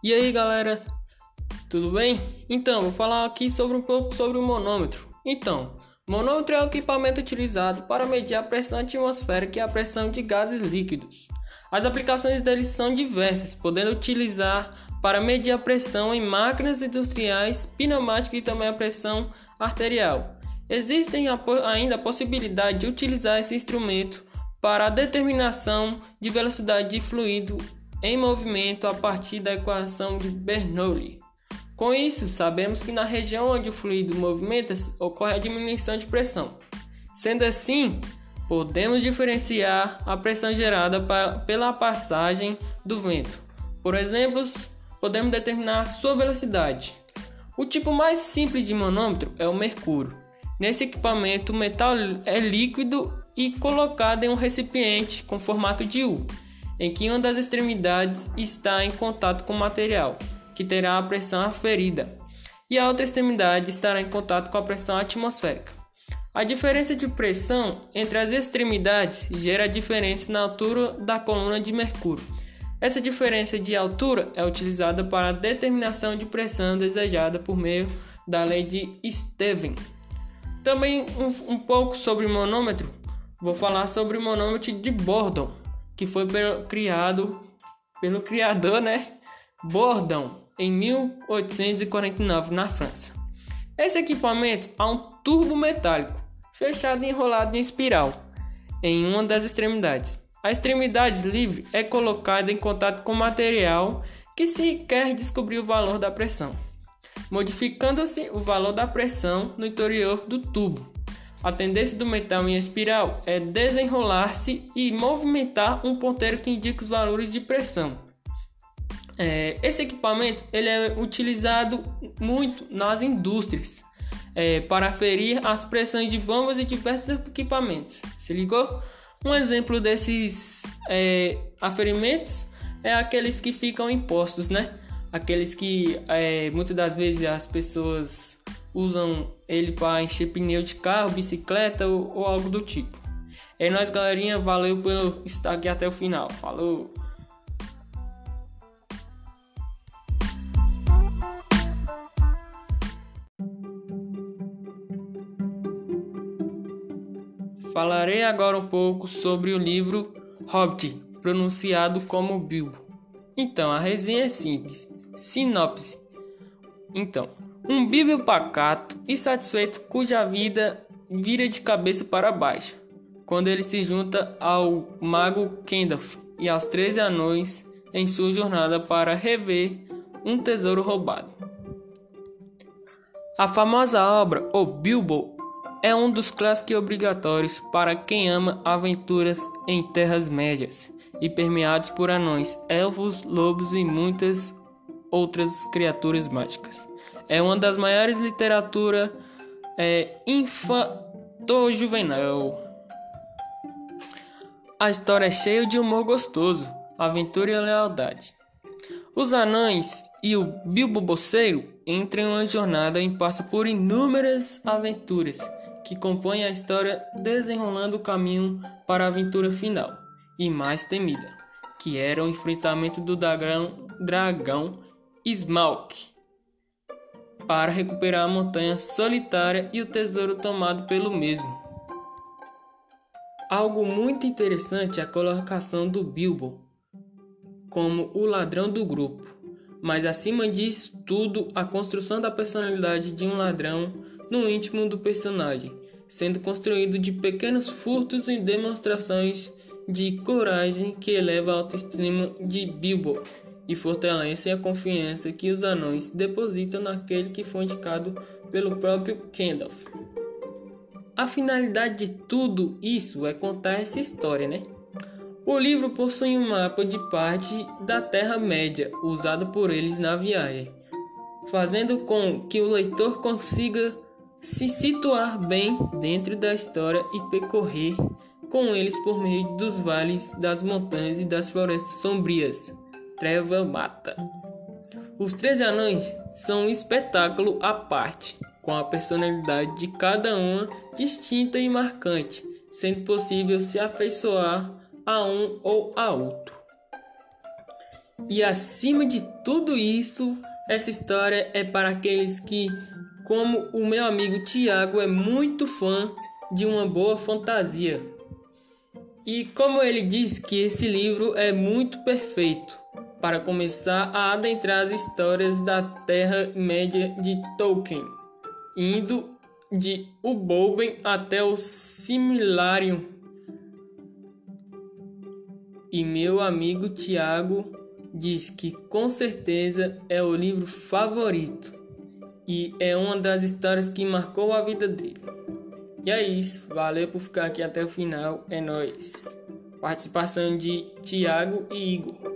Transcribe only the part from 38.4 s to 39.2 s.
podemos